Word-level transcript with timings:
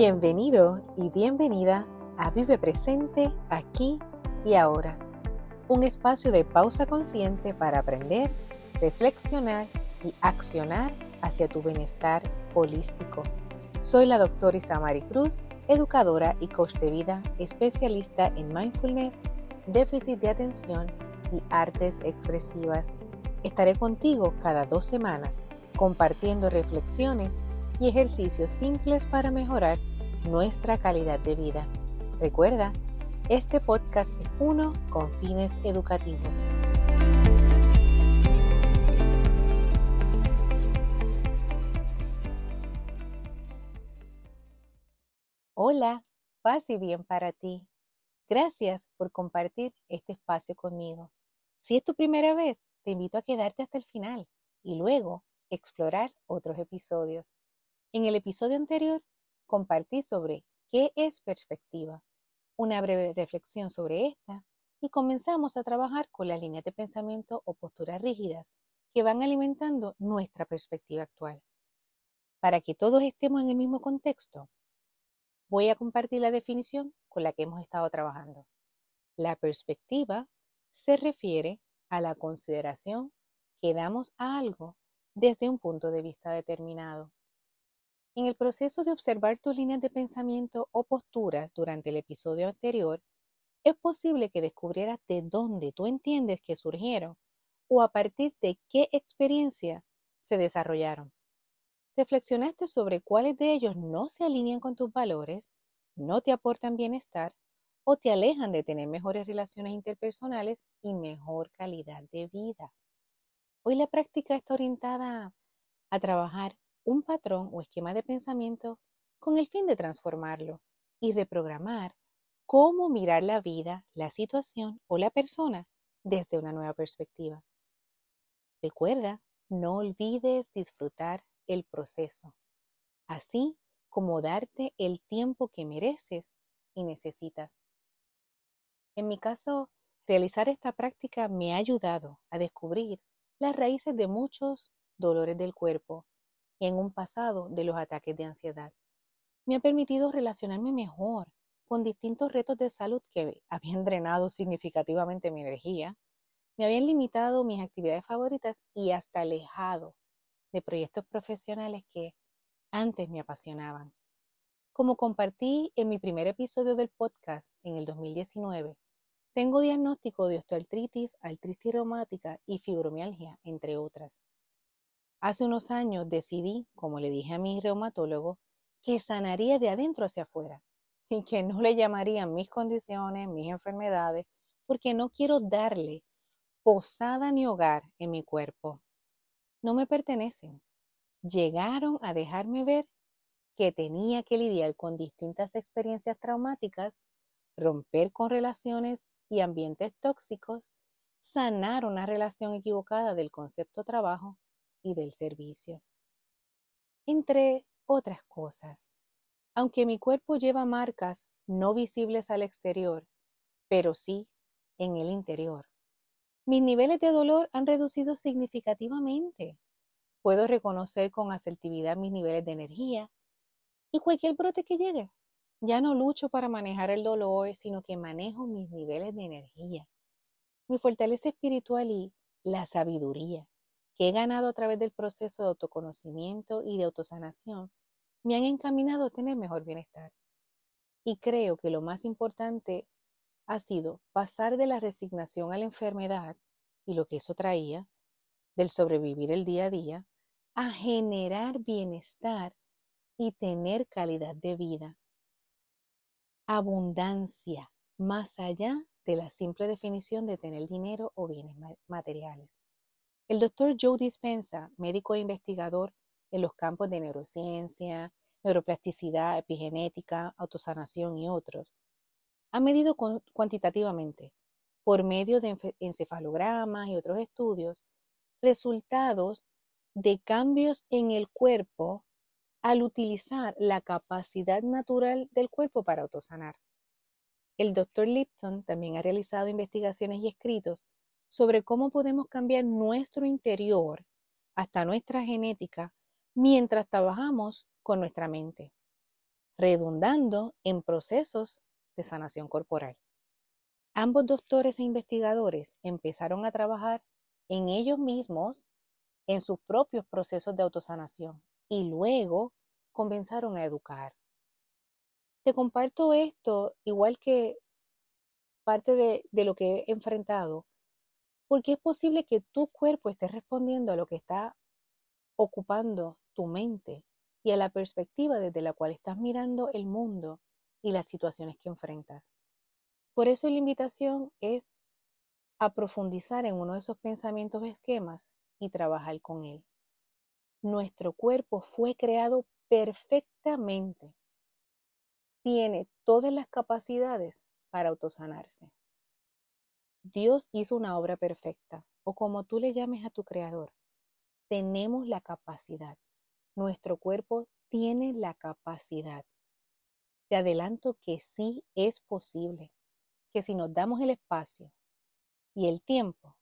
Bienvenido 0.00 0.80
y 0.96 1.08
bienvenida 1.08 1.84
a 2.16 2.30
Vive 2.30 2.56
Presente 2.56 3.32
aquí 3.50 3.98
y 4.44 4.54
ahora, 4.54 4.96
un 5.66 5.82
espacio 5.82 6.30
de 6.30 6.44
pausa 6.44 6.86
consciente 6.86 7.52
para 7.52 7.80
aprender, 7.80 8.30
reflexionar 8.80 9.66
y 10.04 10.14
accionar 10.20 10.92
hacia 11.20 11.48
tu 11.48 11.62
bienestar 11.62 12.22
holístico. 12.54 13.24
Soy 13.80 14.06
la 14.06 14.18
doctora 14.18 14.56
Isamari 14.56 15.02
Cruz, 15.02 15.40
educadora 15.66 16.36
y 16.38 16.46
coach 16.46 16.74
de 16.74 16.92
vida, 16.92 17.20
especialista 17.40 18.28
en 18.36 18.54
mindfulness, 18.54 19.18
déficit 19.66 20.20
de 20.20 20.28
atención 20.28 20.86
y 21.32 21.42
artes 21.50 21.98
expresivas. 22.04 22.90
Estaré 23.42 23.74
contigo 23.74 24.34
cada 24.44 24.64
dos 24.64 24.84
semanas 24.84 25.40
compartiendo 25.76 26.50
reflexiones 26.50 27.36
y 27.80 27.88
ejercicios 27.88 28.50
simples 28.50 29.06
para 29.06 29.30
mejorar 29.30 29.78
nuestra 30.28 30.78
calidad 30.78 31.20
de 31.20 31.36
vida. 31.36 31.68
Recuerda, 32.20 32.72
este 33.28 33.60
podcast 33.60 34.12
es 34.20 34.28
uno 34.40 34.72
con 34.90 35.12
fines 35.12 35.58
educativos. 35.64 36.50
Hola, 45.54 46.04
paz 46.42 46.70
y 46.70 46.76
bien 46.76 47.04
para 47.04 47.32
ti. 47.32 47.66
Gracias 48.28 48.88
por 48.96 49.10
compartir 49.10 49.72
este 49.88 50.12
espacio 50.12 50.54
conmigo. 50.54 51.10
Si 51.60 51.76
es 51.76 51.84
tu 51.84 51.94
primera 51.94 52.34
vez, 52.34 52.60
te 52.84 52.92
invito 52.92 53.18
a 53.18 53.22
quedarte 53.22 53.62
hasta 53.62 53.78
el 53.78 53.84
final 53.84 54.26
y 54.62 54.76
luego 54.76 55.24
explorar 55.50 56.12
otros 56.26 56.58
episodios. 56.58 57.26
En 57.90 58.04
el 58.04 58.14
episodio 58.14 58.56
anterior 58.56 59.02
compartí 59.46 60.02
sobre 60.02 60.44
qué 60.70 60.92
es 60.94 61.22
perspectiva, 61.22 62.02
una 62.54 62.82
breve 62.82 63.14
reflexión 63.14 63.70
sobre 63.70 64.08
esta 64.08 64.44
y 64.82 64.90
comenzamos 64.90 65.56
a 65.56 65.64
trabajar 65.64 66.06
con 66.10 66.28
las 66.28 66.38
líneas 66.38 66.64
de 66.64 66.72
pensamiento 66.72 67.40
o 67.46 67.54
posturas 67.54 68.02
rígidas 68.02 68.46
que 68.92 69.02
van 69.02 69.22
alimentando 69.22 69.96
nuestra 69.98 70.44
perspectiva 70.44 71.04
actual. 71.04 71.42
Para 72.40 72.60
que 72.60 72.74
todos 72.74 73.02
estemos 73.02 73.40
en 73.40 73.48
el 73.48 73.56
mismo 73.56 73.80
contexto, 73.80 74.50
voy 75.48 75.70
a 75.70 75.74
compartir 75.74 76.20
la 76.20 76.30
definición 76.30 76.92
con 77.08 77.22
la 77.22 77.32
que 77.32 77.44
hemos 77.44 77.62
estado 77.62 77.88
trabajando. 77.88 78.46
La 79.16 79.34
perspectiva 79.34 80.28
se 80.70 80.98
refiere 80.98 81.58
a 81.88 82.02
la 82.02 82.14
consideración 82.14 83.14
que 83.62 83.72
damos 83.72 84.12
a 84.18 84.38
algo 84.38 84.76
desde 85.14 85.48
un 85.48 85.58
punto 85.58 85.90
de 85.90 86.02
vista 86.02 86.32
determinado. 86.32 87.12
En 88.14 88.26
el 88.26 88.34
proceso 88.34 88.84
de 88.84 88.92
observar 88.92 89.38
tus 89.38 89.56
líneas 89.56 89.80
de 89.80 89.90
pensamiento 89.90 90.68
o 90.72 90.84
posturas 90.84 91.52
durante 91.54 91.90
el 91.90 91.96
episodio 91.96 92.48
anterior, 92.48 93.00
es 93.64 93.76
posible 93.76 94.30
que 94.30 94.40
descubrieras 94.40 94.98
de 95.08 95.22
dónde 95.22 95.72
tú 95.72 95.86
entiendes 95.86 96.40
que 96.40 96.56
surgieron 96.56 97.16
o 97.68 97.82
a 97.82 97.88
partir 97.88 98.34
de 98.40 98.58
qué 98.68 98.88
experiencia 98.92 99.84
se 100.20 100.38
desarrollaron. 100.38 101.12
Reflexionaste 101.96 102.66
sobre 102.66 103.00
cuáles 103.00 103.36
de 103.36 103.52
ellos 103.52 103.76
no 103.76 104.08
se 104.08 104.24
alinean 104.24 104.60
con 104.60 104.76
tus 104.76 104.92
valores, 104.92 105.50
no 105.96 106.20
te 106.20 106.32
aportan 106.32 106.76
bienestar 106.76 107.34
o 107.84 107.96
te 107.96 108.12
alejan 108.12 108.52
de 108.52 108.62
tener 108.62 108.86
mejores 108.86 109.26
relaciones 109.26 109.72
interpersonales 109.72 110.64
y 110.82 110.94
mejor 110.94 111.50
calidad 111.50 112.02
de 112.12 112.28
vida. 112.28 112.72
Hoy 113.64 113.74
la 113.74 113.86
práctica 113.86 114.36
está 114.36 114.54
orientada 114.54 115.32
a 115.90 116.00
trabajar 116.00 116.56
un 116.84 117.02
patrón 117.02 117.50
o 117.52 117.60
esquema 117.60 117.94
de 117.94 118.02
pensamiento 118.02 118.78
con 119.18 119.38
el 119.38 119.46
fin 119.46 119.66
de 119.66 119.76
transformarlo 119.76 120.60
y 121.00 121.12
reprogramar 121.12 121.94
cómo 122.46 122.88
mirar 122.88 123.22
la 123.22 123.40
vida, 123.40 123.84
la 123.94 124.10
situación 124.10 124.80
o 124.86 124.98
la 124.98 125.10
persona 125.10 125.66
desde 126.02 126.38
una 126.38 126.52
nueva 126.52 126.72
perspectiva. 126.72 127.42
Recuerda, 128.62 129.20
no 129.48 129.76
olvides 129.76 130.50
disfrutar 130.54 131.24
el 131.46 131.64
proceso, 131.64 132.34
así 133.06 133.58
como 133.88 134.20
darte 134.20 134.74
el 134.78 135.00
tiempo 135.08 135.48
que 135.48 135.64
mereces 135.64 136.32
y 136.74 136.84
necesitas. 136.84 137.50
En 138.96 139.08
mi 139.08 139.18
caso, 139.18 139.70
realizar 140.06 140.48
esta 140.48 140.72
práctica 140.72 141.28
me 141.28 141.54
ha 141.54 141.58
ayudado 141.58 142.18
a 142.30 142.38
descubrir 142.38 143.00
las 143.38 143.54
raíces 143.54 143.96
de 143.96 144.08
muchos 144.08 144.70
dolores 144.96 145.36
del 145.38 145.54
cuerpo 145.54 146.06
en 146.60 146.74
un 146.74 146.92
pasado 146.92 147.48
de 147.50 147.64
los 147.64 147.76
ataques 147.76 148.16
de 148.16 148.24
ansiedad. 148.24 148.72
Me 149.46 149.56
ha 149.56 149.60
permitido 149.60 150.12
relacionarme 150.12 150.72
mejor 150.72 151.28
con 151.68 151.84
distintos 151.84 152.32
retos 152.32 152.56
de 152.56 152.70
salud 152.70 153.02
que 153.10 153.42
habían 153.48 153.84
drenado 153.84 154.28
significativamente 154.28 155.30
mi 155.30 155.42
energía, 155.42 155.96
me 156.56 156.64
habían 156.64 156.86
limitado 156.86 157.44
mis 157.44 157.62
actividades 157.62 158.04
favoritas 158.04 158.60
y 158.74 158.90
hasta 158.90 159.20
alejado 159.20 159.94
de 160.52 160.60
proyectos 160.60 161.04
profesionales 161.06 161.84
que 161.92 162.14
antes 162.72 163.08
me 163.08 163.20
apasionaban. 163.20 163.92
Como 164.72 164.96
compartí 164.96 165.72
en 165.76 165.88
mi 165.88 165.98
primer 165.98 166.26
episodio 166.26 166.74
del 166.74 166.88
podcast 166.88 167.52
en 167.62 167.76
el 167.76 167.84
2019, 167.84 168.76
tengo 169.34 169.60
diagnóstico 169.60 170.26
de 170.26 170.38
osteoartritis, 170.38 171.16
artritis 171.20 171.72
reumática 171.72 172.40
y 172.44 172.58
fibromialgia, 172.58 173.38
entre 173.44 173.76
otras. 173.76 174.20
Hace 175.20 175.44
unos 175.44 175.72
años 175.72 176.08
decidí, 176.08 176.68
como 176.76 177.00
le 177.00 177.10
dije 177.10 177.34
a 177.34 177.38
mi 177.38 177.60
reumatólogo, 177.60 178.38
que 178.82 179.00
sanaría 179.00 179.58
de 179.58 179.68
adentro 179.68 180.04
hacia 180.04 180.22
afuera 180.22 180.62
y 181.08 181.24
que 181.24 181.42
no 181.42 181.60
le 181.60 181.74
llamaría 181.74 182.26
mis 182.26 182.48
condiciones, 182.48 183.28
mis 183.28 183.50
enfermedades, 183.50 184.26
porque 184.66 184.94
no 184.94 185.10
quiero 185.10 185.40
darle 185.40 186.04
posada 186.62 187.32
ni 187.32 187.46
hogar 187.46 187.82
en 187.98 188.10
mi 188.12 188.22
cuerpo. 188.22 188.80
No 189.60 189.74
me 189.74 189.86
pertenecen. 189.86 190.62
Llegaron 191.22 191.98
a 192.02 192.14
dejarme 192.14 192.64
ver 192.64 192.86
que 193.56 193.72
tenía 193.72 194.22
que 194.22 194.38
lidiar 194.38 194.76
con 194.76 194.96
distintas 194.96 195.56
experiencias 195.56 196.16
traumáticas, 196.20 197.00
romper 197.56 198.12
con 198.12 198.30
relaciones 198.30 199.08
y 199.28 199.40
ambientes 199.40 199.92
tóxicos, 199.98 200.70
sanar 201.18 201.84
una 201.84 202.06
relación 202.06 202.54
equivocada 202.54 203.14
del 203.14 203.32
concepto 203.32 203.82
trabajo 203.82 204.38
y 204.82 204.94
del 204.94 205.12
servicio. 205.12 205.82
Entre 207.06 207.66
otras 207.86 208.22
cosas, 208.24 208.94
aunque 209.54 209.86
mi 209.86 209.98
cuerpo 209.98 210.36
lleva 210.36 210.64
marcas 210.64 211.26
no 211.46 211.74
visibles 211.74 212.30
al 212.30 212.42
exterior, 212.42 213.06
pero 213.68 213.94
sí 213.94 214.28
en 214.78 214.96
el 214.96 215.08
interior, 215.08 215.66
mis 216.46 216.62
niveles 216.62 217.00
de 217.00 217.08
dolor 217.08 217.50
han 217.52 217.66
reducido 217.66 218.16
significativamente. 218.16 219.58
Puedo 220.22 220.46
reconocer 220.46 221.10
con 221.10 221.30
asertividad 221.30 221.96
mis 221.96 222.10
niveles 222.10 222.44
de 222.44 222.52
energía 222.52 223.10
y 223.92 223.98
cualquier 223.98 224.34
brote 224.34 224.64
que 224.64 224.78
llegue. 224.78 225.10
Ya 225.60 225.80
no 225.80 225.94
lucho 225.94 226.28
para 226.28 226.48
manejar 226.48 226.90
el 226.90 227.02
dolor, 227.02 227.54
sino 227.54 227.82
que 227.82 227.96
manejo 227.96 228.46
mis 228.46 228.70
niveles 228.70 229.14
de 229.14 229.24
energía, 229.24 229.88
mi 230.68 230.78
fortaleza 230.78 231.28
espiritual 231.28 231.90
y 231.90 232.12
la 232.44 232.64
sabiduría 232.64 233.46
que 233.98 234.08
he 234.08 234.12
ganado 234.12 234.48
a 234.48 234.52
través 234.52 234.78
del 234.78 234.92
proceso 234.92 235.42
de 235.42 235.48
autoconocimiento 235.48 236.62
y 236.64 236.78
de 236.78 236.84
autosanación 236.84 237.72
me 238.22 238.36
han 238.36 238.44
encaminado 238.44 239.06
a 239.06 239.10
tener 239.10 239.36
mejor 239.36 239.64
bienestar. 239.64 240.12
Y 241.04 241.16
creo 241.16 241.56
que 241.56 241.70
lo 241.70 241.80
más 241.80 242.04
importante 242.04 242.86
ha 243.46 243.58
sido 243.58 244.00
pasar 244.12 244.56
de 244.56 244.66
la 244.66 244.78
resignación 244.78 245.52
a 245.52 245.58
la 245.58 245.64
enfermedad 245.64 246.36
y 246.86 246.94
lo 246.94 247.06
que 247.06 247.16
eso 247.16 247.34
traía, 247.34 247.88
del 248.54 248.68
sobrevivir 248.68 249.32
el 249.32 249.44
día 249.44 249.66
a 249.66 249.70
día, 249.70 250.06
a 250.54 250.70
generar 250.70 251.58
bienestar 251.58 252.54
y 253.16 253.32
tener 253.32 253.88
calidad 253.88 254.36
de 254.36 254.56
vida. 254.56 254.96
Abundancia, 256.46 257.72
más 257.96 258.38
allá 258.38 258.84
de 259.06 259.16
la 259.16 259.30
simple 259.30 259.66
definición 259.66 260.26
de 260.26 260.38
tener 260.38 260.68
dinero 260.68 261.12
o 261.14 261.26
bienes 261.26 261.56
materiales. 261.88 262.58
El 263.28 263.40
doctor 263.40 263.76
Joe 263.78 263.98
Dispensa, 263.98 264.70
médico 264.78 265.14
e 265.14 265.18
investigador 265.18 265.92
en 266.30 266.40
los 266.40 266.54
campos 266.54 266.88
de 266.88 266.98
neurociencia, 267.00 268.10
neuroplasticidad, 268.42 269.36
epigenética, 269.36 270.34
autosanación 270.38 271.18
y 271.18 271.28
otros, 271.28 271.74
ha 272.52 272.60
medido 272.60 272.96
cuantitativamente, 273.34 274.32
por 274.82 275.04
medio 275.04 275.40
de 275.40 275.58
encefalogramas 275.78 276.88
y 276.88 276.96
otros 276.96 277.18
estudios, 277.18 277.84
resultados 278.40 279.44
de 279.92 280.18
cambios 280.20 280.84
en 280.88 281.10
el 281.10 281.28
cuerpo 281.28 282.06
al 282.62 282.82
utilizar 282.82 283.54
la 283.58 283.82
capacidad 283.82 284.62
natural 284.62 285.28
del 285.32 285.50
cuerpo 285.50 285.82
para 285.82 286.00
autosanar. 286.00 286.56
El 287.58 287.74
doctor 287.74 288.08
Lipton 288.08 288.62
también 288.62 288.96
ha 288.96 289.02
realizado 289.02 289.48
investigaciones 289.48 290.20
y 290.20 290.28
escritos 290.28 290.82
sobre 291.28 291.62
cómo 291.62 291.90
podemos 291.90 292.26
cambiar 292.28 292.64
nuestro 292.64 293.26
interior 293.26 294.04
hasta 294.56 294.84
nuestra 294.84 295.22
genética 295.22 295.92
mientras 296.34 296.88
trabajamos 296.88 297.66
con 297.82 298.00
nuestra 298.00 298.28
mente. 298.28 298.72
redundando 299.58 300.54
en 300.62 300.82
procesos 300.82 301.62
de 301.96 302.04
sanación 302.04 302.48
corporal. 302.48 302.96
Ambos 303.94 304.24
doctores 304.26 304.78
e 304.78 304.84
investigadores 304.84 305.74
empezaron 305.82 306.44
a 306.44 306.52
trabajar 306.52 307.02
en 307.48 307.68
ellos 307.68 307.98
mismos, 307.98 308.64
en 309.26 309.40
sus 309.40 309.58
propios 309.66 310.06
procesos 310.06 310.54
de 310.54 310.62
autosanación, 310.62 311.42
y 311.68 311.88
luego 311.90 312.52
comenzaron 312.92 313.56
a 313.56 313.64
educar. 313.64 314.14
Te 315.44 315.52
comparto 315.52 316.12
esto, 316.12 316.76
igual 316.84 317.18
que 317.18 317.58
parte 318.64 318.94
de, 318.94 319.24
de 319.32 319.44
lo 319.44 319.54
que 319.54 319.84
he 319.86 319.92
enfrentado, 319.92 320.66
porque 321.48 321.72
es 321.72 321.78
posible 321.78 322.24
que 322.24 322.40
tu 322.40 322.68
cuerpo 322.68 323.08
esté 323.08 323.26
respondiendo 323.26 323.92
a 323.92 323.96
lo 323.96 324.06
que 324.06 324.16
está 324.16 324.56
ocupando 325.36 326.18
tu 326.34 326.46
mente 326.46 327.04
y 327.42 327.50
a 327.52 327.56
la 327.56 327.70
perspectiva 327.70 328.38
desde 328.38 328.62
la 328.62 328.74
cual 328.74 328.92
estás 328.92 329.16
mirando 329.16 329.70
el 329.72 329.86
mundo 329.86 330.40
y 330.82 330.92
las 330.92 331.06
situaciones 331.06 331.56
que 331.58 331.70
enfrentas. 331.70 332.30
Por 333.14 333.28
eso 333.28 333.48
la 333.48 333.56
invitación 333.56 334.30
es 334.40 334.68
a 335.58 335.72
profundizar 335.74 336.44
en 336.46 336.54
uno 336.54 336.74
de 336.74 336.80
esos 336.80 336.98
pensamientos 336.98 337.64
esquemas 337.64 338.28
y 338.60 338.68
trabajar 338.68 339.20
con 339.20 339.44
él. 339.44 339.64
Nuestro 340.62 341.12
cuerpo 341.12 341.60
fue 341.60 341.94
creado 341.94 342.44
perfectamente. 342.68 344.14
Tiene 345.42 345.88
todas 346.04 346.32
las 346.32 346.46
capacidades 346.48 347.42
para 347.70 347.88
autosanarse. 347.88 348.70
Dios 350.12 350.48
hizo 350.52 350.74
una 350.74 350.96
obra 350.96 351.18
perfecta, 351.18 351.84
o 352.02 352.14
como 352.14 352.44
tú 352.44 352.58
le 352.60 352.72
llames 352.72 353.04
a 353.04 353.10
tu 353.10 353.24
creador. 353.24 353.74
Tenemos 354.48 355.06
la 355.06 355.20
capacidad. 355.20 355.98
Nuestro 356.56 356.96
cuerpo 356.96 357.46
tiene 357.68 358.14
la 358.14 358.32
capacidad. 358.32 359.26
Te 360.28 360.36
adelanto 360.36 360.96
que 361.02 361.20
sí 361.20 361.62
es 361.74 362.00
posible, 362.00 362.72
que 363.34 363.42
si 363.42 363.54
nos 363.54 363.74
damos 363.74 364.00
el 364.00 364.08
espacio 364.08 364.72
y 365.54 365.68
el 365.68 365.82
tiempo, 365.82 366.36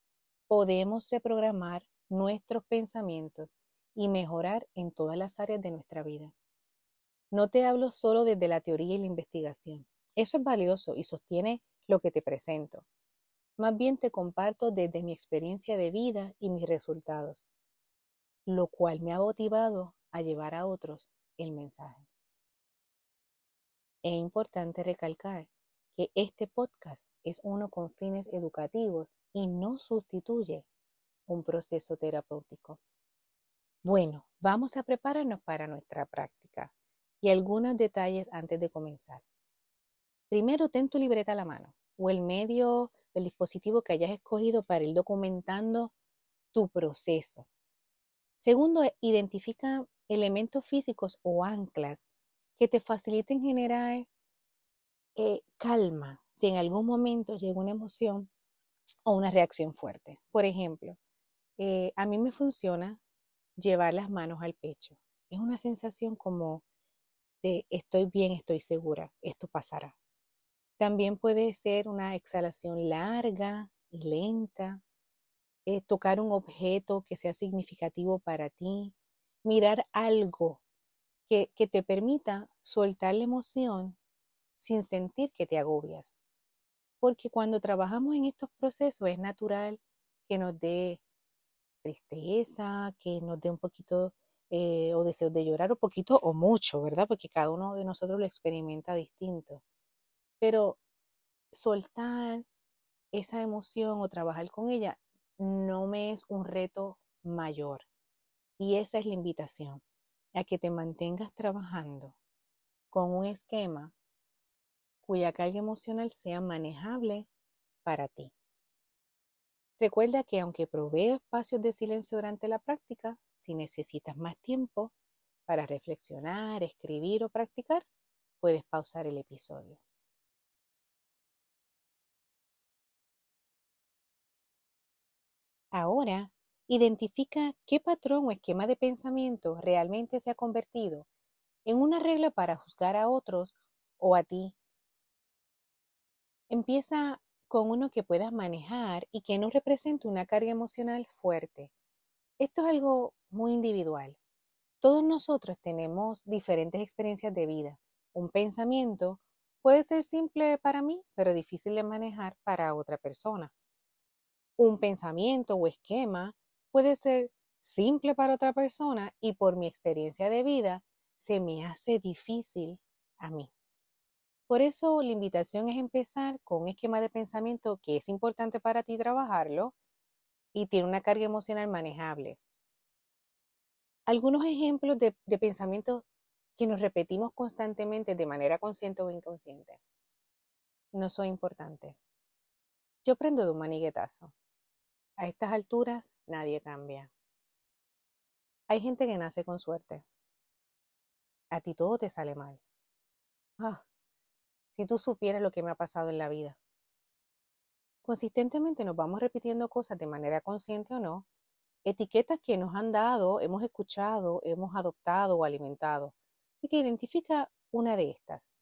podemos 0.47 1.09
reprogramar 1.09 1.83
nuestros 2.09 2.63
pensamientos 2.65 3.49
y 3.95 4.07
mejorar 4.07 4.67
en 4.75 4.91
todas 4.91 5.17
las 5.17 5.41
áreas 5.41 5.61
de 5.61 5.71
nuestra 5.71 6.03
vida. 6.03 6.33
No 7.31 7.49
te 7.49 7.65
hablo 7.65 7.91
solo 7.91 8.23
desde 8.23 8.47
la 8.47 8.61
teoría 8.61 8.95
y 8.95 8.99
la 8.99 9.07
investigación. 9.07 9.87
Eso 10.15 10.37
es 10.37 10.43
valioso 10.43 10.95
y 10.95 11.03
sostiene 11.03 11.61
lo 11.85 11.99
que 11.99 12.11
te 12.11 12.21
presento. 12.21 12.85
Más 13.57 13.75
bien 13.75 13.97
te 13.97 14.11
comparto 14.11 14.69
desde 14.69 15.01
mi 15.01 15.11
experiencia 15.11 15.77
de 15.77 15.89
vida 15.89 16.35
y 16.39 16.51
mis 16.51 16.67
resultados, 16.67 17.37
lo 18.45 18.67
cual 18.67 19.01
me 19.01 19.13
ha 19.13 19.17
motivado 19.17 19.95
a 20.11 20.21
llevar 20.21 20.53
a 20.53 20.67
otros 20.67 21.09
el 21.37 21.51
mensaje. 21.53 22.07
Es 24.03 24.13
importante 24.13 24.83
recalcar 24.83 25.47
que 25.95 26.11
este 26.13 26.45
podcast 26.45 27.09
es 27.23 27.39
uno 27.41 27.69
con 27.69 27.89
fines 27.89 28.27
educativos 28.31 29.15
y 29.33 29.47
no 29.47 29.79
sustituye 29.79 30.63
un 31.25 31.43
proceso 31.43 31.97
terapéutico. 31.97 32.79
Bueno, 33.83 34.27
vamos 34.39 34.77
a 34.77 34.83
prepararnos 34.83 35.41
para 35.41 35.65
nuestra 35.65 36.05
práctica 36.05 36.71
y 37.21 37.29
algunos 37.29 37.75
detalles 37.75 38.29
antes 38.31 38.59
de 38.59 38.69
comenzar. 38.69 39.23
Primero, 40.29 40.69
ten 40.69 40.89
tu 40.89 40.99
libreta 40.99 41.31
a 41.31 41.35
la 41.35 41.45
mano 41.45 41.73
o 41.97 42.11
el 42.11 42.21
medio 42.21 42.91
el 43.17 43.25
dispositivo 43.25 43.81
que 43.81 43.93
hayas 43.93 44.11
escogido 44.11 44.63
para 44.63 44.83
ir 44.83 44.93
documentando 44.93 45.91
tu 46.51 46.69
proceso. 46.69 47.47
Segundo, 48.37 48.83
identifica 49.01 49.85
elementos 50.07 50.65
físicos 50.65 51.19
o 51.23 51.43
anclas 51.43 52.05
que 52.59 52.67
te 52.67 52.79
faciliten 52.79 53.41
generar 53.41 54.07
eh, 55.15 55.41
calma 55.57 56.23
si 56.33 56.47
en 56.47 56.57
algún 56.57 56.85
momento 56.85 57.37
llega 57.37 57.59
una 57.59 57.71
emoción 57.71 58.29
o 59.03 59.15
una 59.15 59.31
reacción 59.31 59.73
fuerte. 59.73 60.19
Por 60.31 60.45
ejemplo, 60.45 60.97
eh, 61.57 61.91
a 61.95 62.05
mí 62.05 62.17
me 62.19 62.31
funciona 62.31 62.99
llevar 63.55 63.93
las 63.93 64.09
manos 64.09 64.39
al 64.41 64.53
pecho. 64.53 64.95
Es 65.29 65.39
una 65.39 65.57
sensación 65.57 66.15
como 66.15 66.63
de 67.43 67.65
estoy 67.69 68.05
bien, 68.05 68.31
estoy 68.31 68.59
segura, 68.59 69.13
esto 69.21 69.47
pasará. 69.47 69.95
También 70.77 71.17
puede 71.17 71.53
ser 71.53 71.87
una 71.87 72.15
exhalación 72.15 72.89
larga 72.89 73.69
y 73.91 74.03
lenta, 74.09 74.81
eh, 75.65 75.81
tocar 75.81 76.19
un 76.21 76.31
objeto 76.31 77.03
que 77.07 77.15
sea 77.15 77.33
significativo 77.33 78.19
para 78.19 78.49
ti, 78.49 78.93
mirar 79.43 79.87
algo 79.91 80.61
que, 81.29 81.51
que 81.55 81.67
te 81.67 81.83
permita 81.83 82.49
soltar 82.61 83.15
la 83.15 83.23
emoción 83.25 83.97
sin 84.59 84.83
sentir 84.83 85.31
que 85.33 85.47
te 85.47 85.57
agobias. 85.57 86.15
Porque 86.99 87.29
cuando 87.29 87.59
trabajamos 87.59 88.15
en 88.15 88.25
estos 88.25 88.49
procesos 88.59 89.09
es 89.09 89.19
natural 89.19 89.79
que 90.27 90.37
nos 90.37 90.59
dé 90.59 90.99
tristeza, 91.83 92.93
que 92.99 93.21
nos 93.21 93.39
dé 93.41 93.49
un 93.51 93.57
poquito 93.57 94.13
eh, 94.49 94.93
o 94.95 95.03
deseos 95.03 95.33
de 95.33 95.45
llorar, 95.45 95.71
un 95.71 95.77
poquito 95.77 96.19
o 96.21 96.33
mucho, 96.33 96.81
¿verdad? 96.81 97.07
Porque 97.07 97.29
cada 97.29 97.49
uno 97.51 97.75
de 97.75 97.85
nosotros 97.85 98.19
lo 98.19 98.25
experimenta 98.25 98.93
distinto. 98.95 99.63
Pero 100.39 100.77
soltar 101.51 102.43
esa 103.11 103.41
emoción 103.41 104.01
o 104.01 104.09
trabajar 104.09 104.49
con 104.51 104.69
ella 104.69 104.97
no 105.37 105.87
me 105.87 106.11
es 106.11 106.23
un 106.27 106.45
reto 106.45 106.97
mayor. 107.23 107.81
Y 108.57 108.77
esa 108.77 108.99
es 108.99 109.05
la 109.05 109.13
invitación, 109.13 109.81
a 110.33 110.43
que 110.43 110.57
te 110.57 110.69
mantengas 110.69 111.33
trabajando 111.33 112.15
con 112.89 113.11
un 113.11 113.25
esquema 113.25 113.93
cuya 115.01 115.31
carga 115.31 115.59
emocional 115.59 116.11
sea 116.11 116.41
manejable 116.41 117.27
para 117.83 118.07
ti. 118.07 118.31
Recuerda 119.79 120.23
que 120.23 120.39
aunque 120.39 120.67
proveo 120.67 121.15
espacios 121.15 121.61
de 121.61 121.71
silencio 121.71 122.17
durante 122.17 122.47
la 122.47 122.59
práctica, 122.59 123.17
si 123.35 123.53
necesitas 123.53 124.17
más 124.17 124.35
tiempo 124.37 124.91
para 125.45 125.65
reflexionar, 125.67 126.63
escribir 126.63 127.23
o 127.23 127.29
practicar, 127.29 127.85
puedes 128.39 128.63
pausar 128.63 129.05
el 129.05 129.17
episodio. 129.17 129.77
Ahora, 135.79 136.31
identifica 136.67 137.53
qué 137.67 137.79
patrón 137.79 138.25
o 138.25 138.31
esquema 138.31 138.65
de 138.65 138.75
pensamiento 138.75 139.61
realmente 139.61 140.19
se 140.19 140.31
ha 140.31 140.33
convertido 140.33 141.05
en 141.65 141.77
una 141.77 141.99
regla 141.99 142.31
para 142.31 142.55
juzgar 142.55 142.95
a 142.95 143.07
otros 143.07 143.53
o 143.99 144.15
a 144.15 144.23
ti. 144.23 144.55
Empieza 146.49 147.21
con 147.47 147.69
uno 147.69 147.91
que 147.91 148.01
puedas 148.01 148.31
manejar 148.31 149.07
y 149.11 149.21
que 149.21 149.37
no 149.37 149.51
represente 149.51 150.07
una 150.07 150.25
carga 150.25 150.49
emocional 150.49 151.05
fuerte. 151.11 151.69
Esto 152.39 152.63
es 152.63 152.69
algo 152.69 153.13
muy 153.29 153.53
individual. 153.53 154.17
Todos 154.79 155.03
nosotros 155.03 155.59
tenemos 155.61 156.23
diferentes 156.25 156.81
experiencias 156.81 157.35
de 157.35 157.45
vida. 157.45 157.79
Un 158.13 158.29
pensamiento 158.29 159.19
puede 159.61 159.83
ser 159.83 160.01
simple 160.01 160.57
para 160.57 160.81
mí, 160.81 161.03
pero 161.13 161.35
difícil 161.35 161.75
de 161.75 161.83
manejar 161.83 162.35
para 162.43 162.73
otra 162.73 162.97
persona. 162.97 163.51
Un 164.57 164.79
pensamiento 164.79 165.55
o 165.55 165.67
esquema 165.67 166.35
puede 166.71 166.95
ser 166.95 167.31
simple 167.59 168.15
para 168.15 168.33
otra 168.33 168.53
persona 168.53 169.13
y 169.21 169.33
por 169.33 169.55
mi 169.55 169.67
experiencia 169.67 170.29
de 170.29 170.43
vida 170.43 170.83
se 171.15 171.39
me 171.39 171.65
hace 171.65 171.99
difícil 171.99 172.79
a 173.17 173.29
mí. 173.29 173.51
Por 174.47 174.61
eso 174.61 175.01
la 175.01 175.11
invitación 175.11 175.69
es 175.69 175.77
empezar 175.77 176.39
con 176.43 176.63
un 176.63 176.69
esquema 176.69 177.01
de 177.01 177.09
pensamiento 177.09 177.77
que 177.81 177.97
es 177.97 178.07
importante 178.09 178.59
para 178.59 178.81
ti 178.81 178.97
trabajarlo 178.97 179.73
y 180.53 180.67
tiene 180.67 180.87
una 180.87 181.01
carga 181.01 181.25
emocional 181.25 181.67
manejable. 181.67 182.39
Algunos 184.05 184.45
ejemplos 184.45 184.97
de, 184.97 185.11
pensamientos 185.37 186.03
que 186.57 186.65
nos 186.65 186.79
repetimos 186.79 187.33
constantemente 187.33 188.15
de 188.15 188.25
manera 188.25 188.57
consciente 188.57 189.01
o 189.01 189.11
inconsciente. 189.11 189.79
No 190.93 191.09
soy 191.09 191.27
importante. 191.27 191.93
Yo 193.03 193.17
prendo 193.17 193.43
de 193.43 193.51
un 193.51 193.59
maniguetazo. 193.59 194.33
A 195.17 195.27
estas 195.27 195.51
alturas 195.51 196.11
nadie 196.27 196.61
cambia. 196.61 197.11
Hay 198.67 198.79
gente 198.81 199.07
que 199.07 199.17
nace 199.17 199.43
con 199.43 199.57
suerte. 199.57 200.05
A 201.49 201.59
ti 201.59 201.73
todo 201.73 201.97
te 201.97 202.11
sale 202.11 202.35
mal. 202.35 202.59
Ah, 203.57 203.83
si 204.75 204.85
tú 204.85 204.99
supieras 204.99 205.41
lo 205.41 205.49
que 205.49 205.63
me 205.63 205.71
ha 205.71 205.75
pasado 205.75 206.09
en 206.09 206.19
la 206.19 206.29
vida. 206.29 206.59
Consistentemente 208.03 208.85
nos 208.85 208.95
vamos 208.95 209.19
repitiendo 209.19 209.69
cosas 209.69 209.97
de 209.97 210.05
manera 210.05 210.39
consciente 210.39 210.93
o 210.93 210.99
no, 210.99 211.25
etiquetas 211.83 212.39
que 212.39 212.57
nos 212.57 212.75
han 212.75 212.91
dado, 212.91 213.41
hemos 213.41 213.63
escuchado, 213.63 214.39
hemos 214.43 214.75
adoptado 214.75 215.35
o 215.37 215.45
alimentado. 215.45 216.13
Así 216.57 216.67
que 216.67 216.77
identifica 216.77 217.49
una 217.71 217.97
de 217.97 218.11
estas 218.11 218.53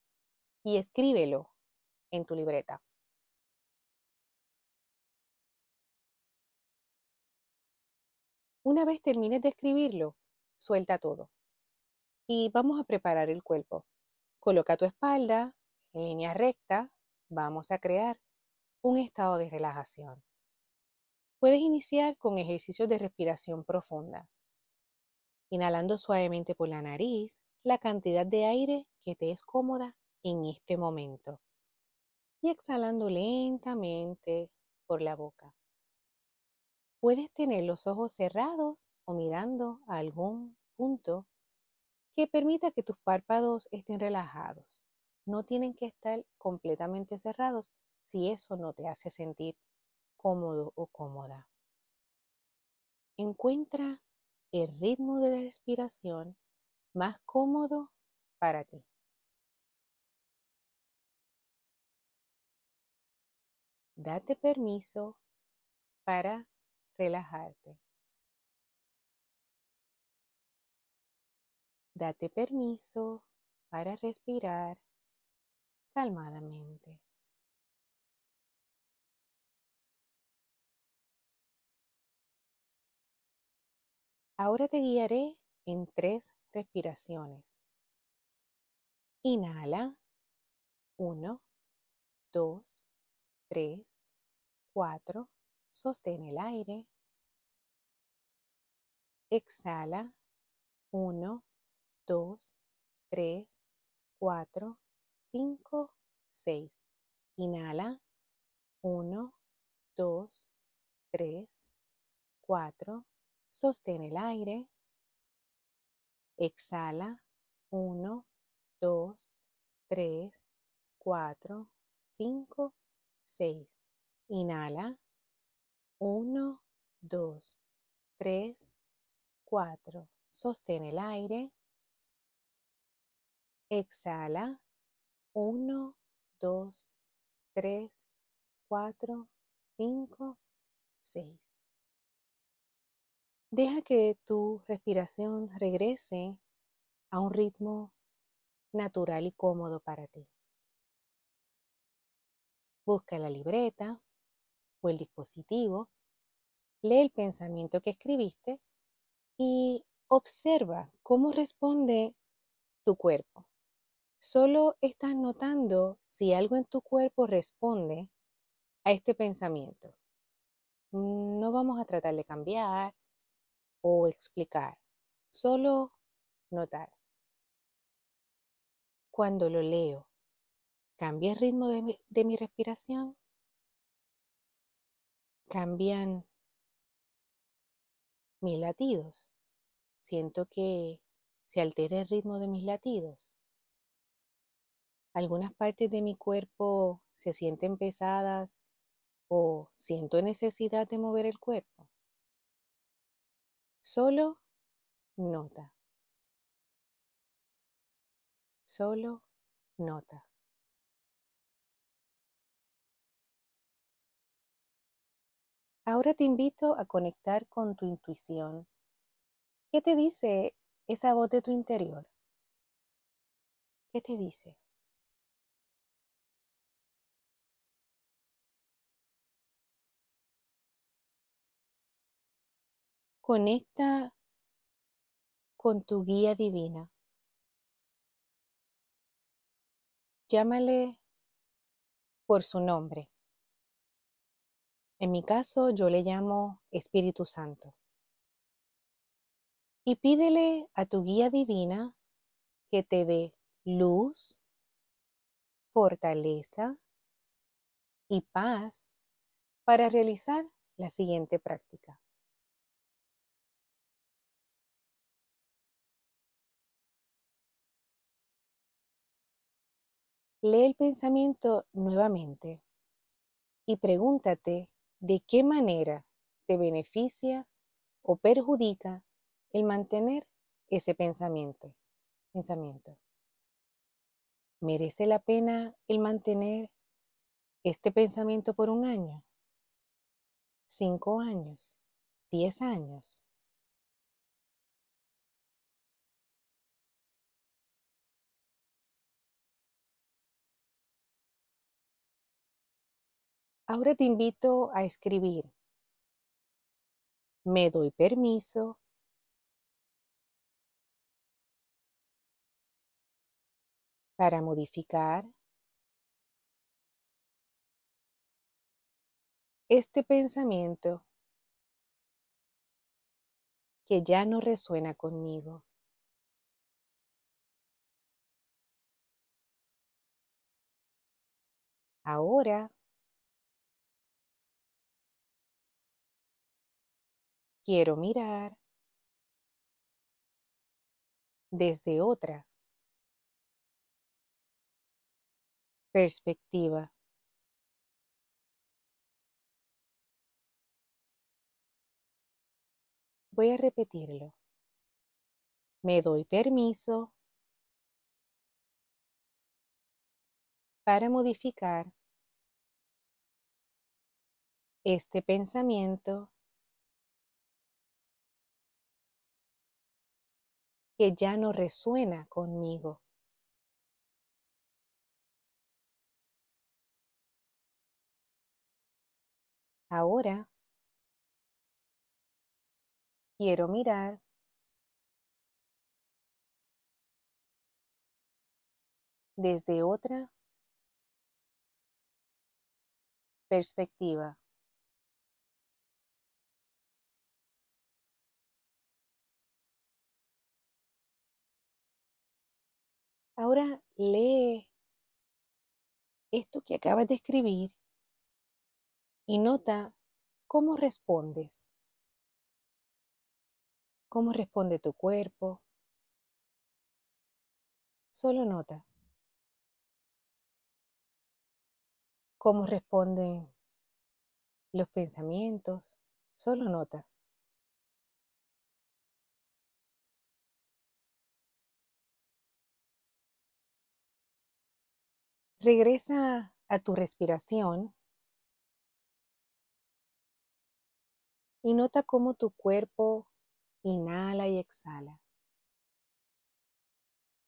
y 0.64 0.78
escríbelo 0.78 1.50
en 2.12 2.24
tu 2.26 2.34
libreta. 2.34 2.82
Una 8.68 8.84
vez 8.84 9.00
termines 9.00 9.44
de 9.44 9.50
escribirlo, 9.50 10.16
suelta 10.58 10.98
todo. 10.98 11.30
Y 12.26 12.50
vamos 12.52 12.82
a 12.82 12.84
preparar 12.84 13.30
el 13.30 13.44
cuerpo. 13.44 13.86
Coloca 14.40 14.76
tu 14.76 14.86
espalda 14.86 15.54
en 15.94 16.06
línea 16.06 16.34
recta. 16.34 16.92
Vamos 17.30 17.70
a 17.70 17.78
crear 17.78 18.20
un 18.82 18.98
estado 18.98 19.38
de 19.38 19.52
relajación. 19.52 20.24
Puedes 21.38 21.60
iniciar 21.60 22.18
con 22.18 22.40
ejercicios 22.40 22.90
de 22.90 22.98
respiración 22.98 23.64
profunda. 23.64 24.28
Inhalando 25.52 26.00
suavemente 26.00 26.56
por 26.56 26.68
la 26.68 26.82
nariz 26.82 27.38
la 27.62 27.78
cantidad 27.78 28.26
de 28.26 28.46
aire 28.46 28.88
que 29.04 29.16
te 29.16 29.30
es 29.30 29.44
cómoda 29.44 29.96
en 30.24 30.44
este 30.44 30.76
momento. 30.76 31.40
Y 32.42 32.50
exhalando 32.50 33.12
lentamente 33.12 34.50
por 34.88 35.04
la 35.04 35.16
boca. 35.16 35.54
Puedes 37.06 37.32
tener 37.34 37.64
los 37.66 37.86
ojos 37.86 38.14
cerrados 38.14 38.88
o 39.06 39.14
mirando 39.14 39.80
a 39.86 39.98
algún 39.98 40.58
punto 40.76 41.28
que 42.16 42.26
permita 42.26 42.72
que 42.72 42.82
tus 42.82 42.98
párpados 42.98 43.68
estén 43.70 44.00
relajados. 44.00 44.82
No 45.24 45.44
tienen 45.44 45.76
que 45.76 45.86
estar 45.86 46.26
completamente 46.40 47.20
cerrados 47.20 47.72
si 48.06 48.32
eso 48.32 48.58
no 48.58 48.74
te 48.74 48.88
hace 48.88 49.12
sentir 49.12 49.56
cómodo 50.18 50.72
o 50.74 50.88
cómoda. 50.88 51.48
Encuentra 53.18 54.02
el 54.52 54.68
ritmo 54.80 55.20
de 55.20 55.44
respiración 55.44 56.36
más 56.92 57.20
cómodo 57.24 57.92
para 58.40 58.64
ti. 58.64 58.84
Date 63.96 64.36
permiso 64.36 65.16
para 66.04 66.48
relajarte. 66.98 67.78
Date 71.94 72.30
permiso 72.30 73.24
para 73.70 73.96
respirar 73.96 74.78
calmadamente. 75.94 77.00
Ahora 84.38 84.68
te 84.68 84.80
guiaré 84.82 85.38
en 85.66 85.88
tres 85.88 86.34
respiraciones. 86.52 87.58
Inhala. 89.24 89.96
1, 90.98 91.42
2, 92.32 92.82
3, 93.50 94.02
4. 94.74 95.30
Sostén 95.76 96.24
el 96.24 96.38
aire. 96.38 96.88
Exhala. 99.30 100.14
1, 100.92 101.44
2, 102.08 102.56
3, 103.10 103.60
4, 104.18 104.78
5, 105.26 105.94
6. 106.32 106.82
Inhala. 107.36 108.00
1, 108.84 109.34
2, 109.98 110.48
3, 111.12 111.74
4. 112.40 113.06
Sostén 113.50 114.04
el 114.04 114.16
aire. 114.16 114.70
Exhala. 116.38 117.22
1, 117.70 118.26
2, 118.80 119.30
3, 119.90 120.44
4, 121.00 121.70
5, 122.12 122.74
6. 123.26 123.78
Inhala. 124.30 124.98
1, 126.00 126.62
2, 127.02 127.58
3, 128.18 128.76
4. 129.46 130.10
Sostén 130.30 130.86
el 130.86 131.00
aire. 131.00 131.52
Exhala. 133.70 134.62
1, 135.34 135.96
2, 136.40 136.86
3, 137.54 138.00
4, 138.68 139.28
5, 139.78 140.38
6. 141.02 141.40
Deja 143.52 143.82
que 143.82 144.18
tu 144.26 144.62
respiración 144.68 145.50
regrese 145.58 146.38
a 147.10 147.20
un 147.20 147.32
ritmo 147.32 147.94
natural 148.74 149.26
y 149.28 149.32
cómodo 149.32 149.80
para 149.80 150.08
ti. 150.08 150.28
Busca 152.86 153.18
la 153.18 153.30
libreta 153.30 154.02
el 154.90 154.98
dispositivo, 154.98 155.90
lee 156.82 157.02
el 157.02 157.10
pensamiento 157.10 157.82
que 157.82 157.92
escribiste 157.92 158.60
y 159.38 159.84
observa 160.08 160.92
cómo 161.04 161.32
responde 161.32 162.16
tu 162.84 162.96
cuerpo. 162.96 163.48
Solo 164.20 164.76
estás 164.82 165.16
notando 165.16 165.98
si 166.02 166.34
algo 166.34 166.56
en 166.56 166.66
tu 166.66 166.82
cuerpo 166.82 167.28
responde 167.28 168.10
a 168.84 168.92
este 168.92 169.14
pensamiento. 169.14 169.96
No 170.92 171.52
vamos 171.52 171.80
a 171.80 171.86
tratar 171.86 172.16
de 172.16 172.24
cambiar 172.24 172.94
o 173.82 174.08
explicar, 174.08 174.78
solo 175.32 175.92
notar. 176.50 176.90
Cuando 179.12 179.50
lo 179.50 179.62
leo, 179.62 180.08
¿cambia 180.96 181.34
el 181.34 181.38
ritmo 181.38 181.68
de 181.68 182.24
mi 182.24 182.36
respiración? 182.36 183.16
¿Cambian 185.50 186.26
mis 188.42 188.60
latidos? 188.60 189.30
Siento 190.00 190.46
que 190.46 191.00
se 191.46 191.62
altera 191.62 192.02
el 192.02 192.08
ritmo 192.08 192.40
de 192.40 192.48
mis 192.48 192.64
latidos. 192.64 193.38
Algunas 195.14 195.54
partes 195.54 195.90
de 195.90 196.02
mi 196.02 196.16
cuerpo 196.16 197.02
se 197.16 197.32
sienten 197.32 197.78
pesadas 197.78 198.60
o 199.28 199.70
siento 199.76 200.22
necesidad 200.22 200.88
de 200.88 200.98
mover 200.98 201.26
el 201.26 201.40
cuerpo. 201.40 201.88
Solo 203.82 204.40
nota. 205.16 205.74
Solo 208.66 209.24
nota. 209.78 210.26
Ahora 215.88 216.16
te 216.16 216.24
invito 216.24 216.76
a 216.80 216.86
conectar 216.86 217.46
con 217.48 217.76
tu 217.76 217.86
intuición. 217.86 218.66
¿Qué 219.72 219.84
te 219.84 219.96
dice 219.96 220.56
esa 220.88 221.14
voz 221.14 221.30
de 221.30 221.44
tu 221.44 221.52
interior? 221.52 222.08
¿Qué 223.92 224.02
te 224.02 224.18
dice? 224.18 224.58
Conecta 233.22 234.16
con 235.56 235.84
tu 235.84 236.04
guía 236.04 236.34
divina. 236.34 236.90
Llámale 240.30 240.98
por 242.26 242.44
su 242.44 242.60
nombre. 242.60 243.10
En 244.98 245.12
mi 245.12 245.24
caso 245.24 245.72
yo 245.72 245.90
le 245.90 246.04
llamo 246.04 246.62
Espíritu 246.72 247.26
Santo. 247.26 247.76
Y 249.84 249.98
pídele 249.98 250.68
a 250.74 250.86
tu 250.86 251.04
guía 251.04 251.30
divina 251.30 251.94
que 252.72 252.82
te 252.82 253.04
dé 253.04 253.34
luz, 253.66 254.40
fortaleza 255.74 256.78
y 258.08 258.22
paz 258.22 258.88
para 259.66 259.90
realizar 259.90 260.46
la 260.78 260.90
siguiente 260.90 261.40
práctica. 261.40 262.00
Lee 270.42 270.66
el 270.66 270.76
pensamiento 270.76 271.66
nuevamente 271.74 272.62
y 273.66 273.78
pregúntate 273.78 274.70
de 275.00 275.22
qué 275.28 275.44
manera 275.44 276.06
te 276.48 276.58
beneficia 276.58 277.48
o 278.02 278.18
perjudica 278.18 279.04
el 279.52 279.64
mantener 279.64 280.28
ese 280.70 280.96
pensamiento. 280.96 281.74
pensamiento. 282.34 282.98
¿Merece 284.60 285.06
la 285.06 285.20
pena 285.20 285.76
el 285.88 286.00
mantener 286.00 286.72
este 287.64 287.92
pensamiento 287.92 288.54
por 288.54 288.70
un 288.70 288.86
año? 288.86 289.24
¿Cinco 290.66 291.20
años? 291.20 291.76
¿Diez 292.32 292.62
años? 292.62 293.20
Ahora 303.68 303.96
te 303.96 304.04
invito 304.04 304.70
a 304.76 304.84
escribir. 304.84 305.46
Me 307.46 307.70
doy 307.72 307.92
permiso 307.92 308.78
para 314.18 314.42
modificar 314.42 315.26
este 319.70 320.04
pensamiento 320.04 321.04
que 323.88 324.02
ya 324.04 324.26
no 324.26 324.42
resuena 324.42 324.94
conmigo. 324.94 325.64
Ahora 332.04 332.70
quiero 337.66 337.96
mirar 337.98 338.56
desde 341.52 342.02
otra 342.02 342.46
perspectiva. 345.92 346.92
Voy 353.32 353.50
a 353.52 353.58
repetirlo. 353.58 354.34
Me 355.84 356.02
doy 356.02 356.26
permiso 356.26 357.14
para 360.84 361.10
modificar 361.10 361.92
este 364.84 365.22
pensamiento 365.22 366.30
que 370.98 371.14
ya 371.14 371.38
no 371.38 371.52
resuena 371.54 372.26
conmigo. 372.28 373.02
Ahora 379.90 380.48
quiero 383.40 383.68
mirar 383.70 384.20
desde 389.38 389.82
otra 389.82 390.30
perspectiva. 393.50 394.38
Ahora 403.38 403.82
lee 403.98 404.70
esto 406.32 406.62
que 406.62 406.76
acabas 406.76 407.06
de 407.08 407.16
escribir 407.16 407.72
y 409.26 409.40
nota 409.40 409.94
cómo 410.48 410.78
respondes. 410.78 411.68
Cómo 414.08 414.32
responde 414.32 414.80
tu 414.80 414.94
cuerpo. 414.94 415.62
Solo 418.12 418.46
nota. 418.46 418.86
Cómo 422.38 422.66
responden 422.66 423.54
los 424.72 424.88
pensamientos. 424.88 425.98
Solo 426.36 426.70
nota. 426.70 427.06
Regresa 435.66 436.54
a 436.68 436.78
tu 436.78 436.94
respiración 436.94 437.96
y 441.64 441.74
nota 441.74 442.04
cómo 442.04 442.36
tu 442.36 442.52
cuerpo 442.52 443.26
inhala 443.82 444.48
y 444.48 444.60
exhala. 444.60 445.20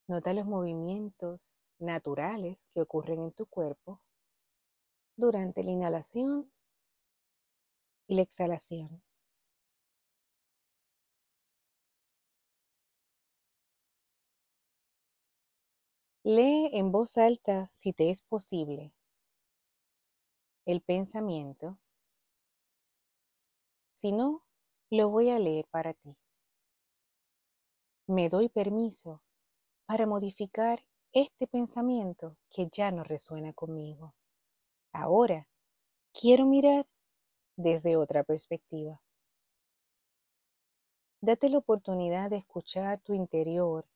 Nota 0.08 0.34
los 0.34 0.48
movimientos 0.48 1.60
naturales 1.78 2.66
que 2.74 2.82
ocurren 2.82 3.20
en 3.20 3.34
tu 3.34 3.46
cuerpo 3.46 4.02
durante 5.16 5.64
la 5.64 5.70
inhalación 5.70 6.52
y 8.08 8.16
la 8.16 8.24
exhalación. 8.24 9.04
Lee 16.30 16.72
en 16.74 16.92
voz 16.92 17.18
alta, 17.18 17.70
si 17.72 17.94
te 17.94 18.10
es 18.10 18.22
posible, 18.22 18.94
el 20.66 20.82
pensamiento. 20.82 21.80
Si 23.94 24.12
no, 24.12 24.44
lo 24.90 25.08
voy 25.08 25.30
a 25.30 25.40
leer 25.40 25.68
para 25.72 25.94
ti. 25.94 26.18
Me 28.08 28.28
doy 28.28 28.50
permiso 28.50 29.24
para 29.86 30.06
modificar 30.06 30.84
este 31.14 31.48
pensamiento 31.48 32.36
que 32.50 32.68
ya 32.70 32.92
no 32.92 33.06
resuena 33.06 33.54
conmigo. 33.54 34.14
Ahora 34.92 35.48
quiero 36.12 36.46
mirar 36.46 36.90
desde 37.56 37.96
otra 37.96 38.26
perspectiva. 38.26 39.02
Date 41.22 41.48
la 41.48 41.60
oportunidad 41.60 42.30
de 42.30 42.36
escuchar 42.36 42.86
a 42.88 42.98
tu 42.98 43.14
interior 43.14 43.88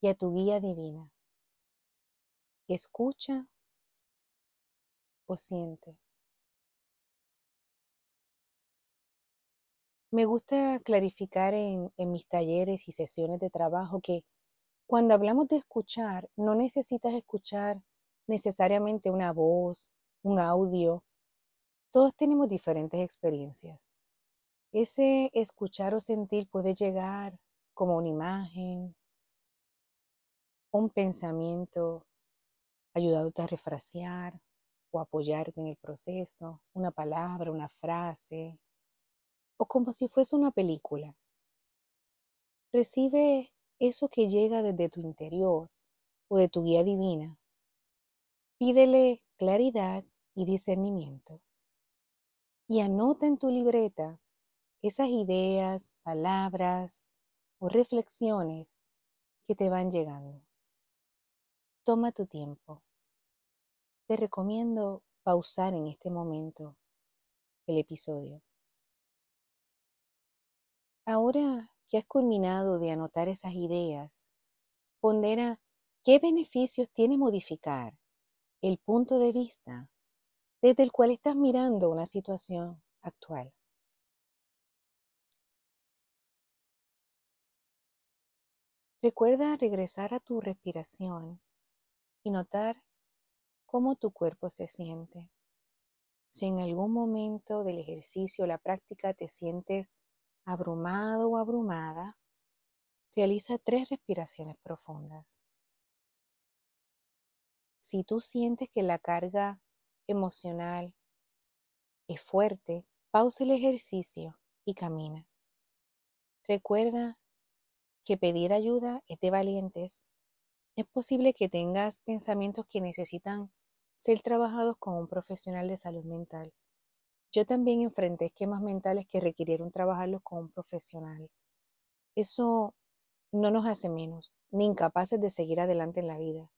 y 0.00 0.08
a 0.08 0.14
tu 0.14 0.32
guía 0.32 0.58
divina. 0.58 1.12
Escucha 2.68 3.48
o 5.26 5.36
siente. 5.36 5.96
Me 10.10 10.24
gusta 10.24 10.78
clarificar 10.84 11.54
en, 11.54 11.92
en, 11.96 12.12
mis 12.12 12.26
talleres 12.26 12.88
y 12.88 12.92
sesiones 12.92 13.40
de 13.40 13.50
trabajo 13.50 14.00
que 14.00 14.24
cuando 14.86 15.14
hablamos 15.14 15.48
de 15.48 15.56
escuchar, 15.56 16.30
no 16.36 16.54
necesitas 16.54 17.14
escuchar 17.14 17.82
necesariamente 18.26 19.10
una 19.10 19.32
voz, 19.32 19.90
un 20.22 20.38
audio. 20.38 21.04
Todos 21.90 22.14
tenemos 22.14 22.48
diferentes 22.48 23.00
experiencias. 23.00 23.90
Ese 24.72 25.30
escuchar 25.32 25.94
o 25.94 26.00
sentir 26.00 26.48
puede 26.48 26.74
llegar 26.74 27.38
como 27.74 27.96
una 27.96 28.08
imagen, 28.08 28.94
un 30.70 30.90
pensamiento, 30.90 32.07
ayudándote 32.94 33.42
a 33.42 33.46
refrasear 33.46 34.40
o 34.90 35.00
apoyarte 35.00 35.60
en 35.60 35.68
el 35.68 35.76
proceso, 35.76 36.62
una 36.72 36.90
palabra, 36.90 37.50
una 37.50 37.68
frase, 37.68 38.58
o 39.58 39.66
como 39.66 39.92
si 39.92 40.08
fuese 40.08 40.36
una 40.36 40.50
película. 40.50 41.16
Recibe 42.72 43.52
eso 43.78 44.08
que 44.08 44.28
llega 44.28 44.62
desde 44.62 44.88
tu 44.88 45.00
interior 45.00 45.70
o 46.28 46.38
de 46.38 46.48
tu 46.48 46.62
guía 46.62 46.84
divina. 46.84 47.38
Pídele 48.58 49.22
claridad 49.36 50.04
y 50.34 50.44
discernimiento. 50.44 51.40
Y 52.68 52.80
anota 52.80 53.26
en 53.26 53.38
tu 53.38 53.50
libreta 53.50 54.20
esas 54.82 55.08
ideas, 55.08 55.92
palabras 56.02 57.04
o 57.58 57.68
reflexiones 57.68 58.68
que 59.46 59.54
te 59.54 59.70
van 59.70 59.90
llegando. 59.90 60.47
Toma 61.88 62.12
tu 62.12 62.26
tiempo. 62.26 62.82
Te 64.06 64.18
recomiendo 64.18 65.02
pausar 65.22 65.72
en 65.72 65.86
este 65.86 66.10
momento 66.10 66.76
el 67.66 67.78
episodio. 67.78 68.42
Ahora 71.06 71.72
que 71.88 71.96
has 71.96 72.04
culminado 72.04 72.78
de 72.78 72.90
anotar 72.90 73.28
esas 73.30 73.54
ideas, 73.54 74.26
pondera 75.00 75.60
qué 76.04 76.18
beneficios 76.18 76.90
tiene 76.90 77.16
modificar 77.16 77.96
el 78.60 78.76
punto 78.76 79.18
de 79.18 79.32
vista 79.32 79.88
desde 80.60 80.82
el 80.82 80.92
cual 80.92 81.10
estás 81.10 81.36
mirando 81.36 81.88
una 81.88 82.04
situación 82.04 82.82
actual. 83.00 83.54
Recuerda 89.00 89.56
regresar 89.56 90.12
a 90.12 90.20
tu 90.20 90.42
respiración 90.42 91.40
y 92.28 92.30
notar 92.30 92.82
cómo 93.64 93.96
tu 93.96 94.12
cuerpo 94.12 94.50
se 94.50 94.68
siente. 94.68 95.30
Si 96.28 96.44
en 96.44 96.60
algún 96.60 96.92
momento 96.92 97.64
del 97.64 97.78
ejercicio 97.78 98.44
o 98.44 98.46
la 98.46 98.58
práctica 98.58 99.14
te 99.14 99.28
sientes 99.28 99.94
abrumado 100.44 101.30
o 101.30 101.38
abrumada, 101.38 102.18
realiza 103.16 103.56
tres 103.56 103.88
respiraciones 103.88 104.58
profundas. 104.58 105.40
Si 107.80 108.04
tú 108.04 108.20
sientes 108.20 108.68
que 108.68 108.82
la 108.82 108.98
carga 108.98 109.62
emocional 110.06 110.94
es 112.08 112.20
fuerte, 112.20 112.86
pausa 113.10 113.44
el 113.44 113.52
ejercicio 113.52 114.38
y 114.66 114.74
camina. 114.74 115.26
Recuerda 116.46 117.18
que 118.04 118.18
pedir 118.18 118.52
ayuda 118.52 119.02
es 119.06 119.18
de 119.20 119.30
valientes 119.30 120.02
Es 120.78 120.86
posible 120.86 121.34
que 121.34 121.48
tengas 121.48 121.98
pensamientos 121.98 122.64
que 122.70 122.80
necesitan 122.80 123.50
ser 123.96 124.20
trabajados 124.20 124.76
con 124.78 124.94
un 124.94 125.08
profesional 125.08 125.66
de 125.66 125.76
salud 125.76 126.04
mental. 126.04 126.52
Yo 127.32 127.44
también 127.44 127.80
enfrenté 127.80 128.26
esquemas 128.26 128.62
mentales 128.62 129.04
que 129.08 129.18
requirieron 129.18 129.72
trabajarlos 129.72 130.22
con 130.22 130.38
un 130.38 130.52
profesional. 130.52 131.30
Eso 132.14 132.76
no 133.32 133.50
nos 133.50 133.66
hace 133.66 133.88
menos, 133.88 134.36
ni 134.52 134.66
incapaces 134.66 135.20
de 135.20 135.30
seguir 135.30 135.58
adelante 135.58 135.98
en 135.98 136.06
la 136.06 136.16
vida, 136.16 136.52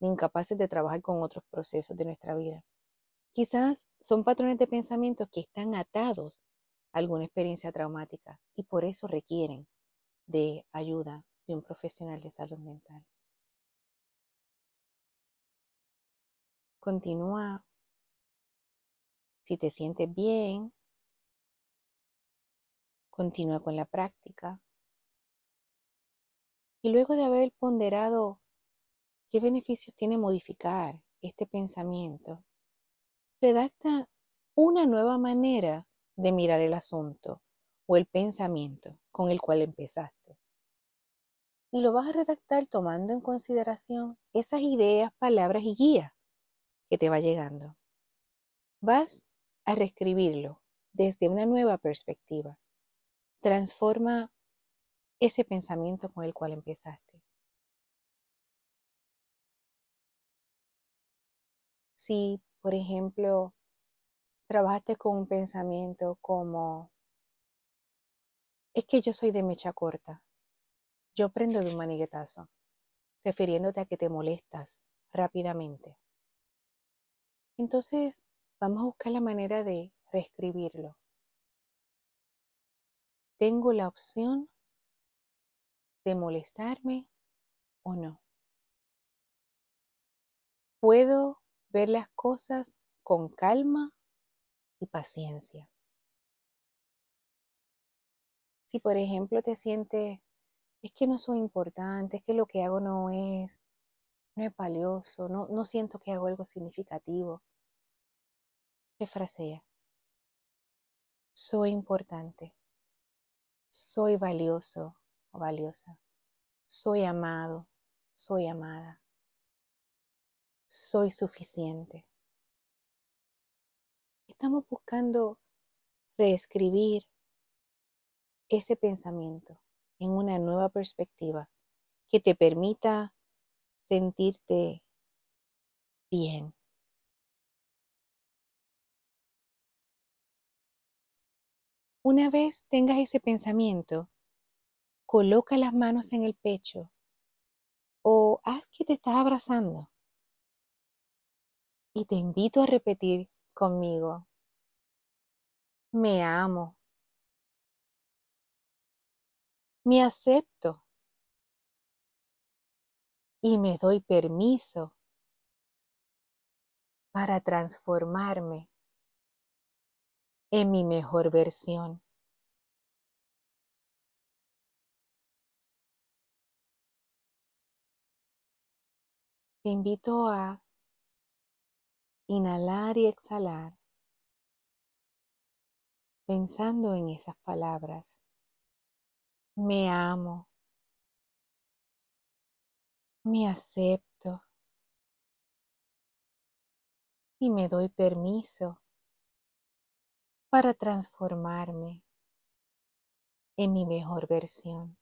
ni 0.00 0.08
incapaces 0.08 0.56
de 0.56 0.66
trabajar 0.66 1.02
con 1.02 1.22
otros 1.22 1.44
procesos 1.50 1.94
de 1.98 2.06
nuestra 2.06 2.34
vida. 2.34 2.64
Quizás 3.34 3.88
son 4.00 4.24
patrones 4.24 4.56
de 4.56 4.68
pensamiento 4.68 5.26
que 5.26 5.40
están 5.40 5.74
atados 5.74 6.40
a 6.92 6.98
alguna 7.00 7.26
experiencia 7.26 7.72
traumática 7.72 8.40
y 8.56 8.62
por 8.62 8.86
eso 8.86 9.06
requieren 9.06 9.68
de 10.24 10.64
ayuda 10.72 11.26
de 11.46 11.56
un 11.56 11.62
profesional 11.62 12.22
de 12.22 12.30
salud 12.30 12.56
mental. 12.56 13.04
Continúa. 16.80 17.62
Si 19.42 19.58
te 19.58 19.70
sientes 19.70 20.12
bien, 20.14 20.72
continúa 23.10 23.60
con 23.60 23.76
la 23.76 23.84
práctica. 23.84 24.62
Y 26.82 26.90
luego 26.90 27.16
de 27.16 27.24
haber 27.24 27.52
ponderado 27.52 28.40
qué 29.30 29.40
beneficios 29.40 29.94
tiene 29.94 30.16
modificar 30.16 31.02
este 31.20 31.46
pensamiento, 31.46 32.44
redacta 33.42 34.08
una 34.54 34.86
nueva 34.86 35.18
manera 35.18 35.86
de 36.16 36.32
mirar 36.32 36.62
el 36.62 36.72
asunto 36.72 37.42
o 37.84 37.98
el 37.98 38.06
pensamiento 38.06 38.98
con 39.10 39.30
el 39.30 39.42
cual 39.42 39.60
empezaste. 39.60 40.38
Y 41.72 41.82
lo 41.82 41.92
vas 41.92 42.08
a 42.08 42.12
redactar 42.12 42.66
tomando 42.66 43.12
en 43.12 43.20
consideración 43.20 44.16
esas 44.32 44.62
ideas, 44.62 45.12
palabras 45.18 45.62
y 45.62 45.74
guías 45.74 46.12
que 46.90 46.98
te 46.98 47.08
va 47.08 47.20
llegando. 47.20 47.76
Vas 48.80 49.24
a 49.64 49.76
reescribirlo 49.76 50.60
desde 50.92 51.28
una 51.28 51.46
nueva 51.46 51.78
perspectiva. 51.78 52.58
Transforma 53.40 54.32
ese 55.20 55.44
pensamiento 55.44 56.10
con 56.12 56.24
el 56.24 56.34
cual 56.34 56.52
empezaste. 56.52 57.22
Si, 61.94 62.40
por 62.60 62.74
ejemplo, 62.74 63.54
trabajaste 64.48 64.96
con 64.96 65.16
un 65.16 65.26
pensamiento 65.26 66.18
como, 66.20 66.90
es 68.74 68.84
que 68.84 69.00
yo 69.00 69.12
soy 69.12 69.30
de 69.30 69.44
mecha 69.44 69.72
corta, 69.72 70.24
yo 71.14 71.28
prendo 71.28 71.60
de 71.60 71.70
un 71.70 71.76
maniguetazo, 71.76 72.48
refiriéndote 73.22 73.80
a 73.80 73.84
que 73.84 73.96
te 73.96 74.08
molestas 74.08 74.84
rápidamente. 75.12 75.98
Entonces, 77.60 78.22
vamos 78.58 78.80
a 78.80 78.86
buscar 78.86 79.12
la 79.12 79.20
manera 79.20 79.62
de 79.62 79.92
reescribirlo. 80.10 80.96
Tengo 83.38 83.74
la 83.74 83.86
opción 83.86 84.48
de 86.06 86.14
molestarme 86.14 87.06
o 87.82 87.96
no. 87.96 88.22
Puedo 90.80 91.42
ver 91.68 91.90
las 91.90 92.08
cosas 92.14 92.74
con 93.02 93.28
calma 93.28 93.92
y 94.80 94.86
paciencia. 94.86 95.68
Si 98.68 98.80
por 98.80 98.96
ejemplo 98.96 99.42
te 99.42 99.54
sientes, 99.54 100.18
es 100.80 100.92
que 100.92 101.06
no 101.06 101.18
soy 101.18 101.40
importante, 101.40 102.16
es 102.16 102.22
que 102.22 102.32
lo 102.32 102.46
que 102.46 102.62
hago 102.62 102.80
no 102.80 103.10
es, 103.10 103.60
no 104.34 104.44
es 104.44 104.56
valioso, 104.56 105.28
no, 105.28 105.46
no 105.48 105.66
siento 105.66 105.98
que 105.98 106.12
hago 106.12 106.26
algo 106.26 106.46
significativo, 106.46 107.42
refrasea. 109.00 109.64
Soy 111.32 111.70
importante. 111.70 112.54
Soy 113.70 114.16
valioso 114.16 114.94
o 115.32 115.38
valiosa. 115.38 115.98
Soy 116.66 117.04
amado. 117.04 117.66
Soy 118.14 118.46
amada. 118.46 119.00
Soy 120.66 121.10
suficiente. 121.10 122.06
Estamos 124.28 124.64
buscando 124.68 125.38
reescribir 126.18 127.04
ese 128.48 128.76
pensamiento 128.76 129.60
en 129.98 130.10
una 130.10 130.38
nueva 130.38 130.68
perspectiva 130.68 131.48
que 132.08 132.20
te 132.20 132.34
permita 132.34 133.14
sentirte 133.82 134.82
bien, 136.10 136.54
Una 142.02 142.30
vez 142.30 142.64
tengas 142.70 142.96
ese 142.96 143.20
pensamiento, 143.20 144.08
coloca 145.04 145.58
las 145.58 145.74
manos 145.74 146.14
en 146.14 146.22
el 146.22 146.34
pecho 146.34 146.90
o 148.00 148.40
haz 148.42 148.66
que 148.70 148.86
te 148.86 148.94
estás 148.94 149.16
abrazando. 149.16 149.90
Y 151.92 152.06
te 152.06 152.14
invito 152.14 152.62
a 152.62 152.66
repetir 152.66 153.28
conmigo, 153.52 154.26
me 155.92 156.22
amo, 156.22 156.74
me 159.84 160.02
acepto. 160.02 160.82
Y 163.42 163.58
me 163.58 163.76
doy 163.78 164.00
permiso 164.00 164.94
para 167.12 167.40
transformarme 167.40 168.69
en 170.50 170.70
mi 170.70 170.84
mejor 170.84 171.30
versión. 171.30 172.02
Te 179.62 179.68
invito 179.68 180.28
a 180.28 180.62
inhalar 182.28 182.96
y 182.96 183.06
exhalar 183.06 183.76
pensando 186.26 186.94
en 186.94 187.10
esas 187.10 187.36
palabras. 187.44 188.24
Me 189.56 189.90
amo. 189.90 190.48
Me 193.24 193.48
acepto. 193.48 194.42
Y 197.38 197.50
me 197.50 197.68
doy 197.68 197.88
permiso 197.88 198.80
para 200.50 200.74
transformarme 200.74 202.02
en 203.56 203.72
mi 203.72 203.86
mejor 203.86 204.26
versión. 204.28 204.96